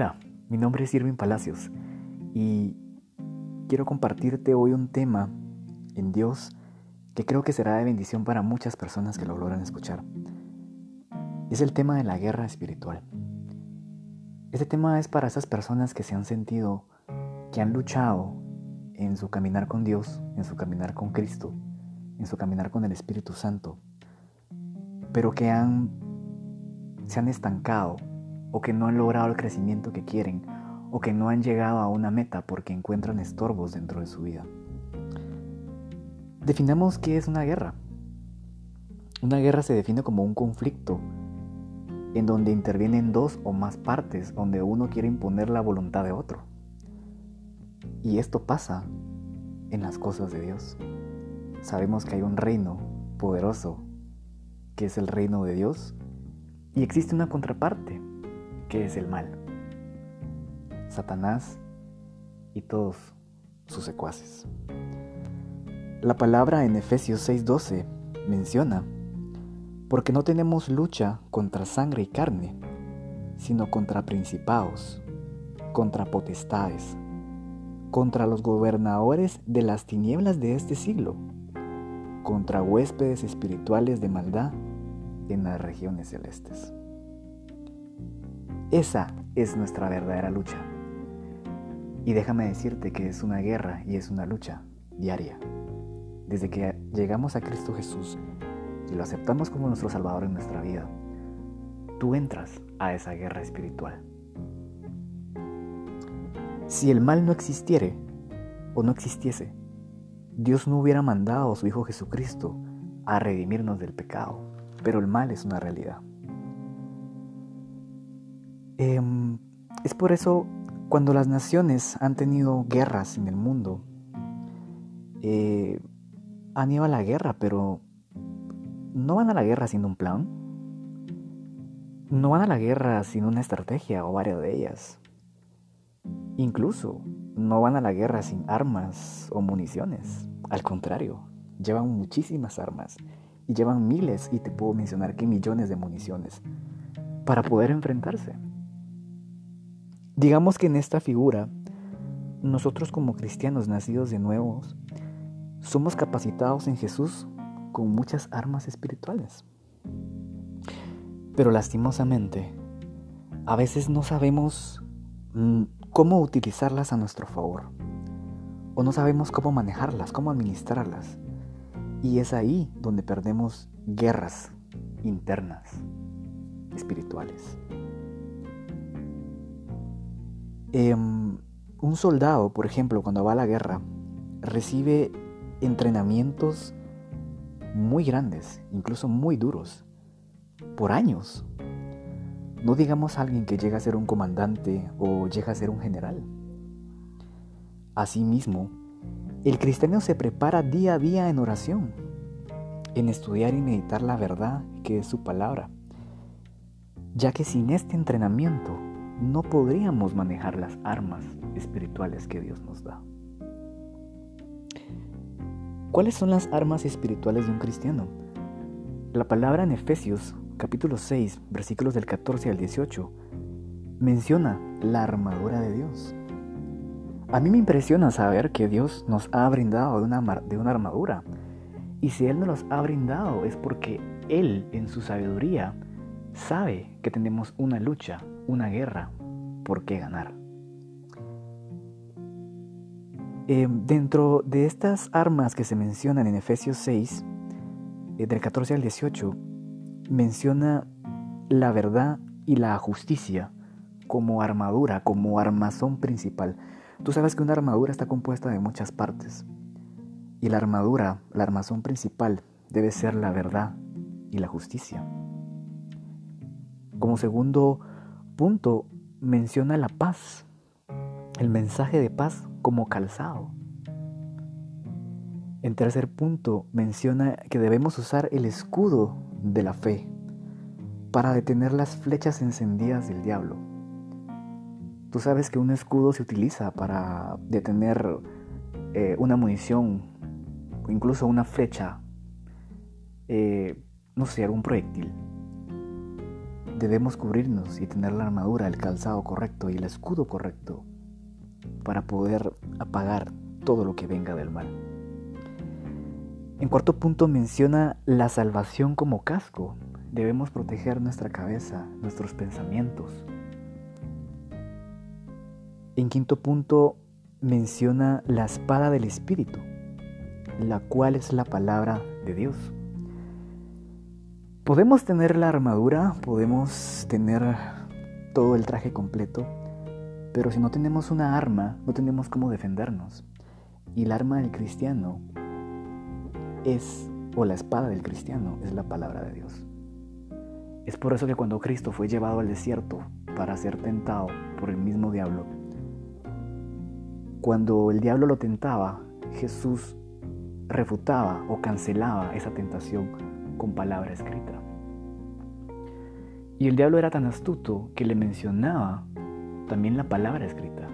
Hola, 0.00 0.14
mi 0.48 0.58
nombre 0.58 0.84
es 0.84 0.94
Irving 0.94 1.16
Palacios 1.16 1.72
y 2.32 2.76
quiero 3.66 3.84
compartirte 3.84 4.54
hoy 4.54 4.72
un 4.72 4.86
tema 4.86 5.28
en 5.96 6.12
Dios 6.12 6.54
que 7.16 7.26
creo 7.26 7.42
que 7.42 7.52
será 7.52 7.78
de 7.78 7.82
bendición 7.82 8.22
para 8.22 8.42
muchas 8.42 8.76
personas 8.76 9.18
que 9.18 9.26
lo 9.26 9.36
logran 9.36 9.60
escuchar. 9.60 10.04
Es 11.50 11.62
el 11.62 11.72
tema 11.72 11.96
de 11.96 12.04
la 12.04 12.16
guerra 12.16 12.44
espiritual. 12.44 13.02
Este 14.52 14.66
tema 14.66 15.00
es 15.00 15.08
para 15.08 15.26
esas 15.26 15.46
personas 15.46 15.94
que 15.94 16.04
se 16.04 16.14
han 16.14 16.24
sentido, 16.24 16.84
que 17.50 17.60
han 17.60 17.72
luchado 17.72 18.40
en 18.94 19.16
su 19.16 19.30
caminar 19.30 19.66
con 19.66 19.82
Dios, 19.82 20.22
en 20.36 20.44
su 20.44 20.54
caminar 20.54 20.94
con 20.94 21.10
Cristo, 21.10 21.52
en 22.20 22.26
su 22.26 22.36
caminar 22.36 22.70
con 22.70 22.84
el 22.84 22.92
Espíritu 22.92 23.32
Santo, 23.32 23.80
pero 25.12 25.32
que 25.32 25.46
se 27.06 27.18
han 27.18 27.26
estancado 27.26 27.96
o 28.50 28.60
que 28.60 28.72
no 28.72 28.86
han 28.86 28.98
logrado 28.98 29.28
el 29.28 29.36
crecimiento 29.36 29.92
que 29.92 30.04
quieren 30.04 30.42
o 30.90 31.00
que 31.00 31.12
no 31.12 31.28
han 31.28 31.42
llegado 31.42 31.78
a 31.78 31.88
una 31.88 32.10
meta 32.10 32.42
porque 32.42 32.72
encuentran 32.72 33.20
estorbos 33.20 33.72
dentro 33.72 34.00
de 34.00 34.06
su 34.06 34.22
vida. 34.22 34.44
Definamos 36.44 36.98
qué 36.98 37.16
es 37.16 37.28
una 37.28 37.42
guerra. 37.42 37.74
Una 39.20 39.38
guerra 39.38 39.62
se 39.62 39.74
define 39.74 40.02
como 40.02 40.24
un 40.24 40.34
conflicto 40.34 41.00
en 42.14 42.24
donde 42.24 42.52
intervienen 42.52 43.12
dos 43.12 43.38
o 43.44 43.52
más 43.52 43.76
partes, 43.76 44.34
donde 44.34 44.62
uno 44.62 44.88
quiere 44.88 45.08
imponer 45.08 45.50
la 45.50 45.60
voluntad 45.60 46.04
de 46.04 46.12
otro. 46.12 46.40
Y 48.02 48.18
esto 48.18 48.44
pasa 48.44 48.84
en 49.70 49.82
las 49.82 49.98
cosas 49.98 50.30
de 50.32 50.40
Dios. 50.40 50.78
Sabemos 51.60 52.04
que 52.04 52.16
hay 52.16 52.22
un 52.22 52.36
reino 52.36 52.78
poderoso, 53.18 53.84
que 54.74 54.86
es 54.86 54.96
el 54.96 55.06
reino 55.06 55.44
de 55.44 55.54
Dios, 55.54 55.94
y 56.74 56.82
existe 56.82 57.14
una 57.14 57.28
contraparte, 57.28 58.00
qué 58.68 58.84
es 58.84 58.96
el 58.96 59.08
mal. 59.08 59.26
Satanás 60.88 61.58
y 62.54 62.62
todos 62.62 62.96
sus 63.66 63.84
secuaces. 63.84 64.46
La 66.00 66.16
palabra 66.16 66.64
en 66.64 66.76
Efesios 66.76 67.20
6:12 67.28 67.86
menciona, 68.28 68.84
porque 69.88 70.12
no 70.12 70.22
tenemos 70.22 70.68
lucha 70.68 71.20
contra 71.30 71.64
sangre 71.64 72.02
y 72.02 72.06
carne, 72.06 72.54
sino 73.36 73.70
contra 73.70 74.04
principados, 74.04 75.02
contra 75.72 76.04
potestades, 76.04 76.96
contra 77.90 78.26
los 78.26 78.42
gobernadores 78.42 79.40
de 79.46 79.62
las 79.62 79.86
tinieblas 79.86 80.40
de 80.40 80.54
este 80.54 80.74
siglo, 80.74 81.16
contra 82.22 82.62
huéspedes 82.62 83.24
espirituales 83.24 84.00
de 84.00 84.08
maldad 84.08 84.52
en 85.28 85.44
las 85.44 85.60
regiones 85.60 86.08
celestes. 86.08 86.72
Esa 88.70 89.06
es 89.34 89.56
nuestra 89.56 89.88
verdadera 89.88 90.30
lucha. 90.30 90.58
Y 92.04 92.12
déjame 92.12 92.48
decirte 92.48 92.92
que 92.92 93.08
es 93.08 93.22
una 93.22 93.38
guerra 93.38 93.82
y 93.86 93.96
es 93.96 94.10
una 94.10 94.26
lucha 94.26 94.60
diaria. 94.90 95.38
Desde 96.26 96.50
que 96.50 96.78
llegamos 96.92 97.34
a 97.34 97.40
Cristo 97.40 97.74
Jesús 97.74 98.18
y 98.92 98.94
lo 98.94 99.02
aceptamos 99.02 99.48
como 99.48 99.68
nuestro 99.68 99.88
Salvador 99.88 100.24
en 100.24 100.34
nuestra 100.34 100.60
vida, 100.60 100.86
tú 101.98 102.14
entras 102.14 102.60
a 102.78 102.92
esa 102.92 103.12
guerra 103.12 103.40
espiritual. 103.40 104.02
Si 106.66 106.90
el 106.90 107.00
mal 107.00 107.24
no 107.24 107.32
existiere 107.32 107.96
o 108.74 108.82
no 108.82 108.92
existiese, 108.92 109.50
Dios 110.36 110.68
no 110.68 110.78
hubiera 110.78 111.00
mandado 111.00 111.52
a 111.52 111.56
su 111.56 111.66
Hijo 111.66 111.84
Jesucristo 111.84 112.54
a 113.06 113.18
redimirnos 113.18 113.78
del 113.78 113.94
pecado, 113.94 114.52
pero 114.84 114.98
el 114.98 115.06
mal 115.06 115.30
es 115.30 115.46
una 115.46 115.58
realidad. 115.58 116.02
Em, 118.78 119.38
es 119.82 119.92
por 119.92 120.12
eso 120.12 120.46
cuando 120.88 121.12
las 121.12 121.26
naciones 121.26 122.00
han 122.00 122.14
tenido 122.14 122.64
guerras 122.68 123.18
en 123.18 123.26
el 123.26 123.34
mundo, 123.34 123.82
eh, 125.20 125.80
han 126.54 126.70
ido 126.70 126.84
a 126.84 126.88
la 126.88 127.02
guerra, 127.02 127.36
pero 127.40 127.80
no 128.94 129.16
van 129.16 129.30
a 129.30 129.34
la 129.34 129.42
guerra 129.42 129.66
sin 129.66 129.84
un 129.84 129.96
plan. 129.96 130.28
No 132.08 132.30
van 132.30 132.42
a 132.42 132.46
la 132.46 132.58
guerra 132.58 133.02
sin 133.02 133.24
una 133.24 133.40
estrategia 133.40 134.06
o 134.06 134.12
varias 134.12 134.40
de 134.40 134.56
ellas. 134.56 135.00
Incluso 136.36 137.02
no 137.36 137.60
van 137.60 137.74
a 137.74 137.80
la 137.80 137.92
guerra 137.92 138.22
sin 138.22 138.44
armas 138.48 139.28
o 139.32 139.40
municiones. 139.40 140.28
Al 140.50 140.62
contrario, 140.62 141.20
llevan 141.62 141.90
muchísimas 141.90 142.60
armas 142.60 142.96
y 143.48 143.54
llevan 143.54 143.88
miles 143.88 144.30
y 144.32 144.38
te 144.38 144.52
puedo 144.52 144.72
mencionar 144.72 145.16
que 145.16 145.26
millones 145.26 145.68
de 145.68 145.76
municiones 145.76 146.42
para 147.26 147.42
poder 147.42 147.72
enfrentarse. 147.72 148.36
Digamos 150.18 150.58
que 150.58 150.66
en 150.66 150.74
esta 150.74 150.98
figura, 150.98 151.48
nosotros 152.42 152.90
como 152.90 153.14
cristianos 153.14 153.68
nacidos 153.68 154.10
de 154.10 154.18
nuevos, 154.18 154.76
somos 155.60 155.94
capacitados 155.94 156.66
en 156.66 156.76
Jesús 156.76 157.28
con 157.70 157.94
muchas 157.94 158.26
armas 158.32 158.66
espirituales. 158.66 159.44
Pero 161.36 161.52
lastimosamente, 161.52 162.52
a 163.46 163.54
veces 163.54 163.88
no 163.88 164.02
sabemos 164.02 164.82
mm, 165.34 165.62
cómo 165.90 166.20
utilizarlas 166.20 166.92
a 166.92 166.96
nuestro 166.96 167.28
favor. 167.28 167.70
O 168.74 168.82
no 168.82 168.90
sabemos 168.90 169.30
cómo 169.30 169.52
manejarlas, 169.52 170.10
cómo 170.10 170.32
administrarlas. 170.32 171.16
Y 172.02 172.18
es 172.18 172.32
ahí 172.32 172.72
donde 172.74 173.04
perdemos 173.04 173.70
guerras 173.86 174.50
internas, 175.04 175.70
espirituales. 176.74 177.56
Em, 180.72 181.38
un 181.80 181.96
soldado, 181.96 182.52
por 182.52 182.66
ejemplo, 182.66 183.02
cuando 183.02 183.24
va 183.24 183.32
a 183.32 183.36
la 183.36 183.46
guerra, 183.46 183.80
recibe 184.42 185.10
entrenamientos 185.62 186.74
muy 187.74 188.04
grandes, 188.04 188.60
incluso 188.70 189.08
muy 189.08 189.36
duros, 189.36 189.86
por 190.76 190.92
años. 190.92 191.46
No 192.62 192.74
digamos 192.74 193.18
a 193.18 193.22
alguien 193.22 193.46
que 193.46 193.56
llega 193.56 193.78
a 193.78 193.80
ser 193.80 193.96
un 193.96 194.04
comandante 194.04 194.90
o 194.98 195.26
llega 195.28 195.52
a 195.52 195.54
ser 195.54 195.70
un 195.70 195.80
general. 195.80 196.22
Asimismo, 197.94 198.70
el 199.44 199.58
cristiano 199.58 200.00
se 200.00 200.14
prepara 200.14 200.62
día 200.62 200.94
a 200.94 200.98
día 200.98 201.30
en 201.30 201.38
oración, 201.38 201.92
en 202.94 203.08
estudiar 203.08 203.54
y 203.54 203.62
meditar 203.62 204.02
la 204.02 204.16
verdad 204.16 204.64
que 204.82 204.98
es 204.98 205.06
su 205.06 205.22
palabra, 205.22 205.70
ya 207.14 207.32
que 207.32 207.44
sin 207.44 207.70
este 207.70 207.94
entrenamiento 207.94 208.87
no 209.20 209.42
podríamos 209.42 210.14
manejar 210.14 210.56
las 210.56 210.78
armas 210.84 211.24
espirituales 211.54 212.28
que 212.28 212.40
Dios 212.40 212.62
nos 212.62 212.84
da. 212.84 213.00
¿Cuáles 215.90 216.14
son 216.14 216.30
las 216.30 216.48
armas 216.52 216.84
espirituales 216.84 217.46
de 217.46 217.52
un 217.52 217.58
cristiano? 217.58 218.06
La 219.12 219.26
palabra 219.26 219.64
en 219.64 219.72
Efesios 219.72 220.34
capítulo 220.58 220.96
6 220.96 221.40
versículos 221.50 221.94
del 221.94 222.04
14 222.04 222.50
al 222.50 222.56
18 222.56 223.10
menciona 223.98 224.60
la 224.80 225.02
armadura 225.02 225.60
de 225.60 225.72
Dios. 225.72 226.14
A 227.32 227.40
mí 227.40 227.50
me 227.50 227.58
impresiona 227.58 228.10
saber 228.10 228.52
que 228.52 228.68
Dios 228.68 229.04
nos 229.08 229.28
ha 229.32 229.48
brindado 229.48 229.98
de 229.98 230.04
una, 230.04 230.20
de 230.48 230.58
una 230.58 230.70
armadura. 230.70 231.24
Y 232.00 232.10
si 232.10 232.26
Él 232.26 232.38
nos 232.38 232.48
los 232.48 232.66
ha 232.70 232.80
brindado 232.80 233.44
es 233.44 233.56
porque 233.56 234.00
Él 234.28 234.66
en 234.72 234.88
su 234.88 235.00
sabiduría 235.00 235.74
sabe 236.32 236.86
que 237.02 237.10
tenemos 237.10 237.54
una 237.58 237.80
lucha, 237.80 238.20
una 238.48 238.68
guerra 238.68 239.12
por 239.64 239.84
qué 239.84 239.98
ganar. 239.98 240.34
Eh, 243.46 243.68
dentro 243.70 244.42
de 244.44 244.66
estas 244.66 245.08
armas 245.12 245.54
que 245.54 245.64
se 245.64 245.76
mencionan 245.76 246.26
en 246.26 246.34
Efesios 246.34 246.76
6, 246.78 247.24
eh, 248.18 248.26
del 248.26 248.40
14 248.40 248.74
al 248.74 248.82
18, 248.82 249.34
menciona 250.10 250.86
la 251.48 251.70
verdad 251.72 252.18
y 252.46 252.56
la 252.56 252.76
justicia 252.78 253.52
como 254.06 254.42
armadura, 254.42 255.04
como 255.04 255.38
armazón 255.38 255.98
principal. 255.98 256.56
Tú 257.02 257.12
sabes 257.12 257.36
que 257.36 257.42
una 257.42 257.52
armadura 257.52 257.92
está 257.92 258.06
compuesta 258.06 258.48
de 258.50 258.58
muchas 258.58 258.90
partes. 258.90 259.46
Y 260.40 260.48
la 260.48 260.56
armadura, 260.56 261.20
la 261.32 261.42
armazón 261.42 261.82
principal, 261.82 262.42
debe 262.70 262.90
ser 262.90 263.14
la 263.14 263.30
verdad 263.32 263.76
y 264.30 264.38
la 264.38 264.48
justicia. 264.48 265.06
Como 266.98 267.16
segundo 267.16 267.80
punto, 268.38 268.86
menciona 269.20 269.76
la 269.76 269.88
paz, 269.88 270.46
el 271.40 271.50
mensaje 271.50 271.98
de 271.98 272.08
paz 272.08 272.48
como 272.62 272.88
calzado. 272.88 273.50
En 275.62 275.74
tercer 275.74 276.06
punto, 276.06 276.64
menciona 276.72 277.34
que 277.50 277.58
debemos 277.58 277.98
usar 277.98 278.28
el 278.30 278.44
escudo 278.44 279.16
de 279.42 279.64
la 279.64 279.74
fe 279.74 280.08
para 281.10 281.32
detener 281.32 281.72
las 281.72 281.96
flechas 281.96 282.40
encendidas 282.40 283.08
del 283.08 283.24
diablo. 283.24 283.56
Tú 285.10 285.18
sabes 285.18 285.50
que 285.50 285.58
un 285.58 285.72
escudo 285.72 286.12
se 286.12 286.22
utiliza 286.22 286.70
para 286.70 287.36
detener 287.40 288.20
eh, 288.94 289.16
una 289.18 289.34
munición 289.34 290.16
incluso 290.88 291.26
una 291.26 291.42
flecha, 291.42 292.00
eh, 293.26 293.82
no 294.14 294.26
sé, 294.26 294.44
algún 294.44 294.62
proyectil. 294.62 295.12
Debemos 296.78 297.16
cubrirnos 297.16 297.80
y 297.80 297.86
tener 297.86 298.12
la 298.12 298.24
armadura, 298.24 298.66
el 298.66 298.76
calzado 298.76 299.22
correcto 299.22 299.68
y 299.70 299.76
el 299.76 299.84
escudo 299.84 300.26
correcto 300.26 300.84
para 301.84 302.02
poder 302.02 302.52
apagar 302.78 303.32
todo 303.64 303.84
lo 303.84 303.94
que 303.94 304.06
venga 304.06 304.34
del 304.34 304.50
mal. 304.50 304.66
En 306.60 306.68
cuarto 306.68 306.98
punto 306.98 307.28
menciona 307.28 307.96
la 308.04 308.28
salvación 308.28 308.94
como 308.94 309.22
casco. 309.22 309.76
Debemos 310.10 310.50
proteger 310.50 311.00
nuestra 311.00 311.30
cabeza, 311.30 311.86
nuestros 312.00 312.34
pensamientos. 312.34 313.24
En 315.96 316.08
quinto 316.08 316.36
punto 316.36 316.96
menciona 317.40 318.22
la 318.26 318.44
espada 318.44 318.90
del 318.90 319.04
Espíritu, 319.04 319.60
la 320.60 320.80
cual 320.80 321.14
es 321.14 321.32
la 321.32 321.44
palabra 321.44 322.02
de 322.24 322.34
Dios. 322.34 322.56
Podemos 324.68 325.06
tener 325.06 325.34
la 325.38 325.48
armadura, 325.48 326.16
podemos 326.20 327.06
tener 327.08 327.56
todo 328.34 328.54
el 328.54 328.66
traje 328.66 328.92
completo, 328.92 329.46
pero 330.34 330.50
si 330.50 330.60
no 330.60 330.70
tenemos 330.70 331.10
una 331.10 331.38
arma, 331.38 331.78
no 331.86 331.94
tenemos 331.94 332.28
cómo 332.28 332.50
defendernos. 332.50 333.24
Y 333.94 334.02
el 334.02 334.12
arma 334.12 334.42
del 334.42 334.50
cristiano 334.50 335.22
es, 336.66 337.10
o 337.34 337.46
la 337.46 337.54
espada 337.54 337.88
del 337.88 338.02
cristiano, 338.02 338.58
es 338.62 338.74
la 338.74 338.82
palabra 338.82 339.22
de 339.22 339.32
Dios. 339.32 339.64
Es 340.84 340.98
por 340.98 341.14
eso 341.14 341.26
que 341.26 341.34
cuando 341.34 341.60
Cristo 341.60 341.90
fue 341.90 342.06
llevado 342.06 342.40
al 342.40 342.48
desierto 342.48 342.98
para 343.38 343.56
ser 343.56 343.78
tentado 343.78 344.26
por 344.60 344.68
el 344.68 344.76
mismo 344.76 345.10
diablo, 345.10 345.46
cuando 347.40 347.90
el 347.90 348.00
diablo 348.00 348.26
lo 348.26 348.36
tentaba, 348.36 349.00
Jesús 349.32 349.96
refutaba 350.66 351.42
o 351.48 351.62
cancelaba 351.62 352.34
esa 352.34 352.50
tentación 352.50 353.37
con 353.58 353.74
palabra 353.74 354.12
escrita. 354.12 354.62
Y 356.58 356.68
el 356.68 356.76
diablo 356.76 356.98
era 356.98 357.10
tan 357.10 357.26
astuto 357.26 357.90
que 357.94 358.04
le 358.04 358.14
mencionaba 358.14 359.04
también 359.68 359.96
la 359.96 360.08
palabra 360.08 360.44
escrita. 360.44 360.88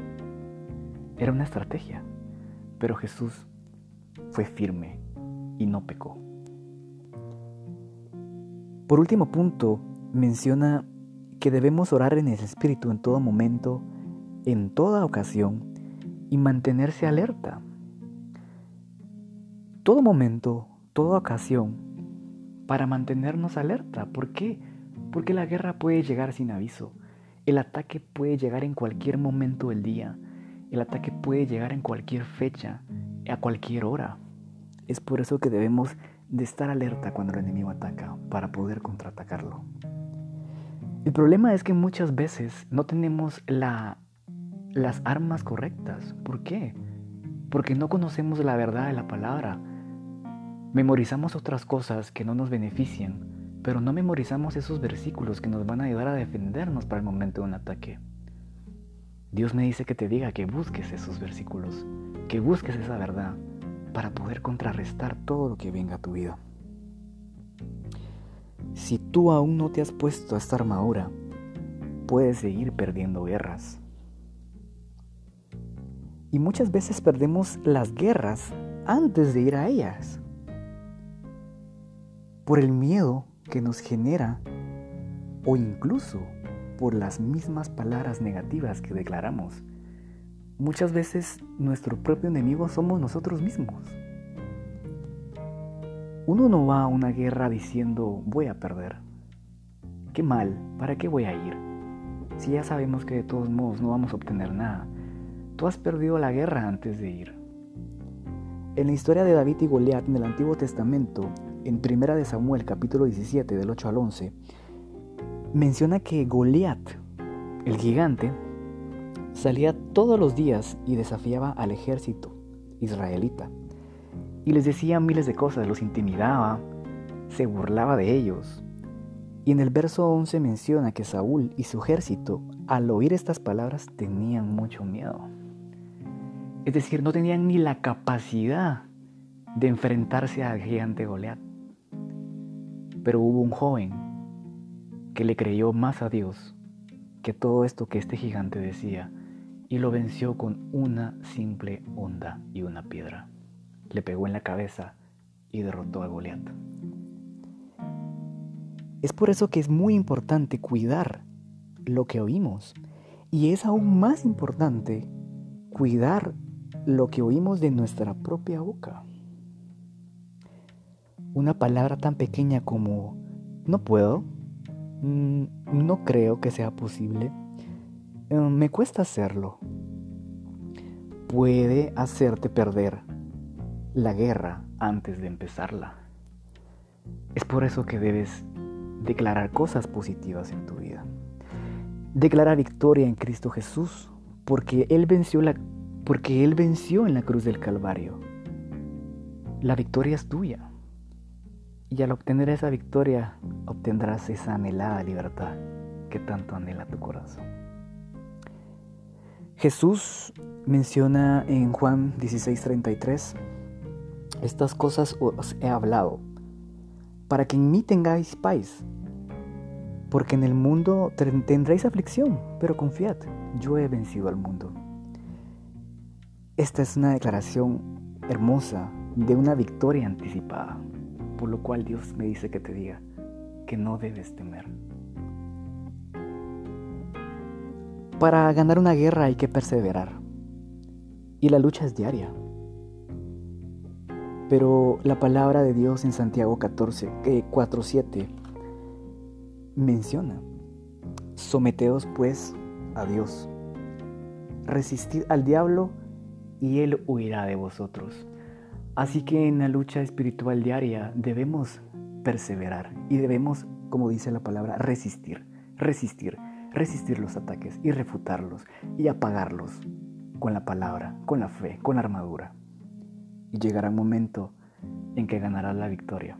Era 1.16 1.32
una 1.32 1.44
estrategia, 1.44 2.02
pero 2.78 2.96
Jesús 2.96 3.46
fue 4.31 4.44
firme 4.44 4.99
y 5.58 5.66
no 5.66 5.87
pecó. 5.87 6.19
Por 8.87 9.00
último 9.00 9.31
punto, 9.31 9.81
menciona 10.12 10.84
que 11.40 11.50
debemos 11.50 11.93
orar 11.93 12.19
en 12.19 12.28
el 12.28 12.40
Espíritu 12.40 12.90
en 12.90 12.99
todo 12.99 13.20
momento, 13.20 13.82
en 14.44 14.70
toda 14.70 15.05
ocasión, 15.05 15.72
y 16.28 16.37
mantenerse 16.37 17.06
alerta. 17.06 17.60
Todo 19.82 20.02
momento, 20.02 20.69
toda 20.93 21.19
ocasión, 21.19 21.94
para 22.66 22.87
mantenernos 22.87 23.56
alerta. 23.56 24.06
¿Por 24.06 24.32
qué? 24.32 24.58
Porque 25.12 25.34
la 25.34 25.46
guerra 25.46 25.78
puede 25.78 26.02
llegar 26.02 26.32
sin 26.32 26.50
aviso. 26.50 26.93
El 27.46 27.58
ataque 27.58 28.00
puede 28.00 28.38
llegar 28.38 28.64
en 28.64 28.75
cualquier 28.75 29.19
momento 29.19 29.69
del 29.69 29.82
día. 29.82 30.16
El 30.70 30.81
ataque 30.81 31.12
puede 31.12 31.46
llegar 31.46 31.72
en 31.72 31.82
cualquier 31.82 32.25
fecha, 32.25 32.82
a 33.31 33.37
cualquier 33.37 33.84
hora. 33.84 34.16
Es 34.88 35.00
por 35.00 35.20
eso 35.20 35.38
que 35.38 35.50
debemos 35.50 35.96
de 36.28 36.44
estar 36.44 36.70
alerta 36.70 37.12
cuando 37.12 37.34
el 37.34 37.40
enemigo 37.40 37.70
ataca 37.70 38.16
para 38.31 38.50
poder 38.50 38.81
contraatacarlo. 38.82 39.62
El 41.05 41.12
problema 41.12 41.52
es 41.52 41.62
que 41.62 41.75
muchas 41.75 42.14
veces 42.14 42.67
no 42.70 42.84
tenemos 42.84 43.43
la, 43.46 43.99
las 44.72 45.02
armas 45.05 45.44
correctas. 45.44 46.14
¿Por 46.25 46.43
qué? 46.43 46.75
Porque 47.50 47.75
no 47.75 47.88
conocemos 47.88 48.38
la 48.43 48.56
verdad 48.56 48.87
de 48.87 48.94
la 48.94 49.06
palabra. 49.06 49.60
Memorizamos 50.74 51.36
otras 51.36 51.64
cosas 51.64 52.10
que 52.10 52.24
no 52.24 52.34
nos 52.34 52.50
benefician, 52.50 53.60
pero 53.62 53.80
no 53.80 53.92
memorizamos 53.92 54.56
esos 54.56 54.80
versículos 54.80 55.40
que 55.40 55.48
nos 55.48 55.64
van 55.64 55.80
a 55.80 55.84
ayudar 55.84 56.08
a 56.08 56.14
defendernos 56.14 56.84
para 56.84 56.98
el 56.98 57.04
momento 57.04 57.42
de 57.42 57.46
un 57.46 57.54
ataque. 57.54 58.00
Dios 59.30 59.54
me 59.54 59.62
dice 59.62 59.84
que 59.84 59.94
te 59.94 60.08
diga 60.08 60.32
que 60.32 60.46
busques 60.46 60.90
esos 60.90 61.20
versículos, 61.20 61.86
que 62.26 62.40
busques 62.40 62.74
esa 62.74 62.98
verdad, 62.98 63.36
para 63.92 64.10
poder 64.10 64.42
contrarrestar 64.42 65.16
todo 65.24 65.48
lo 65.48 65.56
que 65.56 65.70
venga 65.70 65.94
a 65.94 66.02
tu 66.02 66.10
vida. 66.10 66.38
Si 68.72 68.98
tú 68.98 69.30
aún 69.30 69.56
no 69.56 69.70
te 69.70 69.80
has 69.80 69.92
puesto 69.92 70.36
esta 70.36 70.56
armadura, 70.56 71.08
puedes 72.08 72.38
seguir 72.38 72.72
perdiendo 72.72 73.22
guerras. 73.22 73.80
Y 76.32 76.40
muchas 76.40 76.72
veces 76.72 77.00
perdemos 77.00 77.60
las 77.62 77.94
guerras 77.94 78.52
antes 78.86 79.34
de 79.34 79.40
ir 79.40 79.54
a 79.54 79.68
ellas. 79.68 80.18
Por 82.44 82.58
el 82.58 82.73
miedo 82.73 83.26
que 83.50 83.61
nos 83.61 83.81
genera 83.81 84.41
o 85.44 85.56
incluso 85.56 86.20
por 86.79 86.94
las 86.94 87.20
mismas 87.20 87.69
palabras 87.69 88.20
negativas 88.20 88.81
que 88.81 88.94
declaramos 88.94 89.62
Muchas 90.58 90.93
veces 90.93 91.38
nuestro 91.58 91.96
propio 91.96 92.29
enemigo 92.29 92.69
somos 92.69 93.00
nosotros 93.00 93.43
mismos. 93.43 93.82
Uno 96.26 96.49
no 96.49 96.64
va 96.64 96.82
a 96.82 96.87
una 96.87 97.11
guerra 97.11 97.50
diciendo 97.50 98.23
voy 98.25 98.46
a 98.46 98.61
perder. 98.61 98.99
Qué 100.12 100.23
mal, 100.23 100.56
¿para 100.79 100.94
qué 100.94 101.08
voy 101.08 101.25
a 101.25 101.32
ir? 101.32 101.56
Si 102.37 102.52
ya 102.52 102.62
sabemos 102.62 103.05
que 103.05 103.17
de 103.17 103.25
todos 103.25 103.50
modos 103.50 103.82
no 103.82 103.91
vamos 103.91 104.12
a 104.12 104.17
obtener 104.17 104.52
nada. 104.52 104.87
Tú 105.56 105.67
has 105.67 105.76
perdido 105.76 106.19
la 106.19 106.31
guerra 106.31 106.69
antes 106.69 107.00
de 107.00 107.11
ir. 107.11 107.35
En 108.76 108.87
la 108.87 108.93
historia 108.93 109.25
de 109.25 109.32
David 109.32 109.56
y 109.61 109.67
Goliat 109.67 110.08
en 110.08 110.17
el 110.17 110.25
Antiguo 110.25 110.55
Testamento, 110.55 111.31
en 111.64 111.78
Primera 111.78 112.14
de 112.14 112.25
Samuel 112.25 112.64
capítulo 112.64 113.06
17 113.06 113.56
del 113.56 113.70
8 113.70 113.88
al 113.88 113.96
11, 113.96 114.32
menciona 115.55 116.00
que 116.00 116.25
Goliat, 116.26 116.78
el 117.64 117.76
gigante, 117.76 118.32
salía 119.32 119.75
todos 119.93 120.19
los 120.20 120.34
días 120.34 120.76
y 120.87 120.96
desafiaba 120.96 121.50
al 121.50 121.70
ejército 121.70 122.34
israelita. 122.81 123.49
Y 124.44 124.52
les 124.52 124.66
decía 124.66 125.00
miles 125.00 125.26
de 125.26 125.34
cosas, 125.34 125.66
los 125.66 125.81
intimidaba, 125.81 126.61
se 127.28 127.46
burlaba 127.46 127.96
de 127.96 128.14
ellos. 128.14 128.62
Y 129.46 129.52
en 129.52 129.60
el 129.60 129.70
verso 129.70 130.08
11 130.10 130.40
menciona 130.40 130.93
que 130.93 131.05
Saúl 131.05 131.52
y 131.56 131.64
su 131.64 131.82
ejército, 131.82 132.43
al 132.67 132.90
oír 132.90 133.12
estas 133.12 133.40
palabras, 133.40 133.87
tenían 133.96 134.55
mucho 134.55 134.84
miedo. 134.84 135.28
Es 136.67 136.75
decir, 136.75 137.02
no 137.02 137.12
tenían 137.12 137.46
ni 137.46 137.58
la 137.58 137.81
capacidad 137.81 138.82
de 139.56 139.69
enfrentarse 139.69 140.44
al 140.44 140.60
gigante 140.60 141.06
Goliat. 141.06 141.38
Pero 143.04 143.20
hubo 143.20 143.40
un 143.40 143.50
joven 143.50 143.92
que 145.14 145.24
le 145.24 145.36
creyó 145.36 145.72
más 145.72 146.02
a 146.02 146.08
Dios 146.08 146.56
que 147.22 147.32
todo 147.32 147.64
esto 147.64 147.86
que 147.86 147.98
este 147.98 148.17
gigante 148.17 148.58
decía 148.58 149.10
y 149.69 149.79
lo 149.79 149.90
venció 149.90 150.36
con 150.36 150.69
una 150.72 151.17
simple 151.22 151.82
onda 151.96 152.40
y 152.52 152.62
una 152.62 152.82
piedra. 152.82 153.29
Le 153.90 154.02
pegó 154.02 154.26
en 154.26 154.32
la 154.32 154.40
cabeza 154.40 154.94
y 155.52 155.62
derrotó 155.62 156.02
a 156.02 156.06
Goliat. 156.06 156.40
Es 159.02 159.12
por 159.12 159.31
eso 159.31 159.48
que 159.48 159.60
es 159.60 159.69
muy 159.69 159.94
importante 159.94 160.60
cuidar 160.60 161.24
lo 161.84 162.06
que 162.06 162.20
oímos 162.20 162.74
y 163.31 163.50
es 163.50 163.64
aún 163.64 164.00
más 164.00 164.24
importante 164.24 165.06
cuidar 165.70 166.34
lo 166.86 167.08
que 167.08 167.22
oímos 167.22 167.60
de 167.60 167.70
nuestra 167.70 168.14
propia 168.14 168.60
boca. 168.60 169.05
Una 171.34 171.55
palabra 171.55 171.96
tan 171.96 172.14
pequeña 172.14 172.60
como 172.60 173.17
no 173.67 173.81
puedo, 173.81 174.22
mm, 175.03 175.44
no 175.72 176.05
creo 176.05 176.41
que 176.41 176.53
sea 176.53 176.70
posible, 176.70 177.32
eh, 178.31 178.36
me 178.36 178.70
cuesta 178.70 179.03
hacerlo. 179.03 179.58
Puede 181.26 181.93
hacerte 181.96 182.48
perder 182.48 183.00
la 183.94 184.12
guerra 184.12 184.64
antes 184.79 185.20
de 185.20 185.26
empezarla. 185.26 185.94
Es 187.34 187.44
por 187.44 187.64
eso 187.64 187.84
que 187.84 187.98
debes 187.98 188.44
declarar 189.03 189.50
cosas 189.50 189.88
positivas 189.88 190.53
en 190.53 190.67
tu 190.67 190.76
vida. 190.76 191.05
Declara 192.14 192.55
victoria 192.55 193.08
en 193.08 193.17
Cristo 193.17 193.50
Jesús, 193.50 194.08
porque 194.44 194.86
Él 194.88 195.06
venció 195.06 195.43
la, 195.43 195.56
porque 196.05 196.44
Él 196.44 196.55
venció 196.55 197.08
en 197.08 197.14
la 197.14 197.22
cruz 197.22 197.43
del 197.43 197.58
Calvario. 197.58 198.20
La 199.60 199.74
victoria 199.74 200.14
es 200.14 200.29
tuya. 200.29 200.70
Y 201.96 202.03
al 202.03 202.10
obtener 202.10 202.48
esa 202.48 202.70
victoria, 202.70 203.36
obtendrás 203.67 204.29
esa 204.29 204.55
anhelada 204.55 205.01
libertad 205.05 205.55
que 206.10 206.19
tanto 206.19 206.56
anhela 206.56 206.86
tu 206.86 206.98
corazón. 206.98 207.44
Jesús 209.55 210.32
menciona 210.67 211.44
en 211.46 211.72
Juan 211.72 212.15
16:33, 212.19 213.36
estas 214.43 214.74
cosas 214.74 215.17
os 215.20 215.56
he 215.60 215.69
hablado, 215.69 216.19
para 217.29 217.44
que 217.44 217.55
en 217.55 217.70
mí 217.70 217.82
tengáis 217.82 218.34
paz, 218.34 218.84
porque 220.10 220.34
en 220.34 220.43
el 220.43 220.55
mundo 220.55 221.13
tendréis 221.15 221.84
aflicción, 221.84 222.41
pero 222.58 222.77
confiad, 222.77 223.19
yo 223.60 223.79
he 223.79 223.86
vencido 223.86 224.27
al 224.29 224.36
mundo. 224.36 224.72
Esta 226.56 226.82
es 226.82 226.96
una 226.96 227.13
declaración 227.13 228.19
hermosa 228.29 228.91
de 229.15 229.36
una 229.36 229.55
victoria 229.55 230.06
anticipada, 230.06 230.81
por 231.36 231.48
lo 231.48 231.62
cual 231.62 231.84
Dios 231.84 232.14
me 232.17 232.26
dice 232.26 232.50
que 232.50 232.60
te 232.60 232.72
diga 232.72 233.00
que 233.67 233.76
no 233.76 233.98
debes 233.98 234.34
temer. 234.36 234.67
Para 238.19 238.53
ganar 238.53 238.79
una 238.79 238.93
guerra 238.93 239.24
hay 239.24 239.34
que 239.34 239.48
perseverar. 239.48 240.12
Y 241.41 241.48
la 241.48 241.58
lucha 241.58 241.84
es 241.84 241.94
diaria. 241.94 242.31
Pero 244.48 244.98
la 245.03 245.19
palabra 245.19 245.62
de 245.62 245.74
Dios 245.74 246.05
en 246.05 246.12
Santiago 246.12 246.58
14, 246.58 247.44
4, 247.50 247.82
7 247.82 248.29
menciona, 249.74 250.41
someteos 251.34 252.06
pues 252.14 252.55
a 252.94 253.05
Dios, 253.05 253.48
resistid 254.64 255.24
al 255.29 255.44
diablo 255.44 255.91
y 256.60 256.81
él 256.81 257.03
huirá 257.06 257.46
de 257.46 257.56
vosotros. 257.56 258.26
Así 258.96 259.22
que 259.22 259.48
en 259.48 259.58
la 259.58 259.67
lucha 259.67 260.03
espiritual 260.03 260.63
diaria 260.63 261.13
debemos 261.17 261.82
perseverar 262.22 262.94
y 263.08 263.17
debemos, 263.17 263.67
como 263.91 264.08
dice 264.08 264.31
la 264.31 264.41
palabra, 264.41 264.77
resistir, 264.79 265.44
resistir, 265.77 266.39
resistir 266.72 267.19
los 267.19 267.36
ataques 267.36 267.81
y 267.82 267.91
refutarlos 267.91 268.65
y 268.96 269.08
apagarlos 269.08 269.81
con 270.39 270.55
la 270.55 270.65
palabra, 270.65 271.17
con 271.27 271.41
la 271.41 271.48
fe, 271.48 271.81
con 271.82 271.96
la 271.96 272.03
armadura. 272.03 272.55
Y 273.51 273.58
llegará 273.58 273.91
un 273.91 273.96
momento 273.96 274.53
en 275.17 275.27
que 275.27 275.41
ganarás 275.41 275.74
la 275.74 275.89
victoria. 275.89 276.39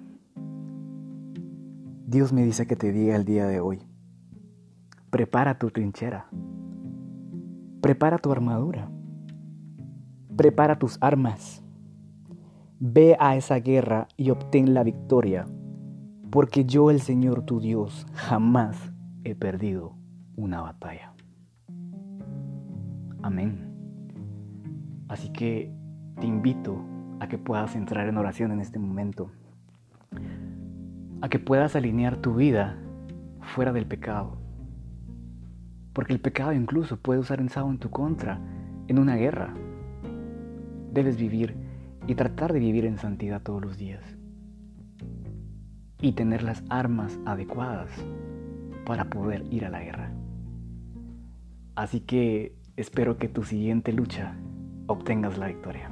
Dios 2.07 2.33
me 2.33 2.45
dice 2.45 2.69
que 2.69 2.77
te 2.77 2.93
diga 2.93 3.17
el 3.17 3.25
día 3.25 3.47
de 3.49 3.59
hoy, 3.59 3.83
prepara 5.11 5.59
tu 5.59 5.71
trinchera, 5.71 6.29
prepara 7.81 8.19
tu 8.19 8.31
armadura, 8.31 8.91
prepara 10.37 10.79
tus 10.79 10.99
armas, 11.01 11.64
ve 12.87 13.17
a 13.19 13.35
esa 13.35 13.61
guerra 13.61 14.09
y 14.19 14.29
obtén 14.29 14.75
la 14.75 14.83
victoria, 14.83 15.47
porque 16.31 16.67
yo 16.67 16.91
el 16.91 17.01
Señor 17.01 17.47
tu 17.47 17.59
Dios 17.59 18.07
jamás 18.13 18.93
he 19.25 19.35
perdido 19.35 19.97
una 20.37 20.61
batalla. 20.61 21.15
Amén. 23.23 23.73
Así 25.09 25.31
que 25.31 25.73
te 26.21 26.27
invito 26.27 26.85
a 27.21 27.29
que 27.29 27.39
puedas 27.39 27.75
entrar 27.75 28.07
en 28.07 28.19
oración 28.19 28.53
en 28.53 28.61
este 28.61 28.79
momento, 28.79 29.31
a 31.23 31.31
que 31.31 31.39
puedas 31.39 31.77
alinear 31.77 32.19
tu 32.19 32.35
vida 32.35 32.79
fuera 33.41 33.73
del 33.73 33.87
pecado, 33.87 34.37
porque 35.95 36.13
el 36.13 36.21
pecado 36.21 36.53
incluso 36.53 36.99
puede 36.99 37.21
usar 37.21 37.41
ensado 37.41 37.71
en 37.71 37.79
tu 37.79 37.89
contra 37.89 38.39
en 38.89 38.99
una 38.99 39.17
guerra. 39.17 39.55
Debes 40.93 41.17
vivir 41.17 41.73
y 42.07 42.15
tratar 42.15 42.53
de 42.53 42.59
vivir 42.59 42.85
en 42.85 42.99
santidad 42.99 43.43
todos 43.43 43.63
los 43.63 43.77
días 43.77 44.03
y 46.01 46.13
tener 46.13 46.43
las 46.43 46.63
armas 46.69 47.19
adecuadas 47.25 47.91
para 48.85 49.07
poder 49.07 49.45
ir 49.51 49.65
a 49.65 49.71
la 49.71 49.83
guerra. 49.83 50.13
Así 51.75 52.01
que 52.01 52.55
espero 52.77 53.17
que 53.17 53.29
tu 53.29 53.43
siguiente 53.43 53.93
lucha 53.93 54.35
obtengas 54.87 55.39
la 55.39 55.47
victoria. 55.47 55.89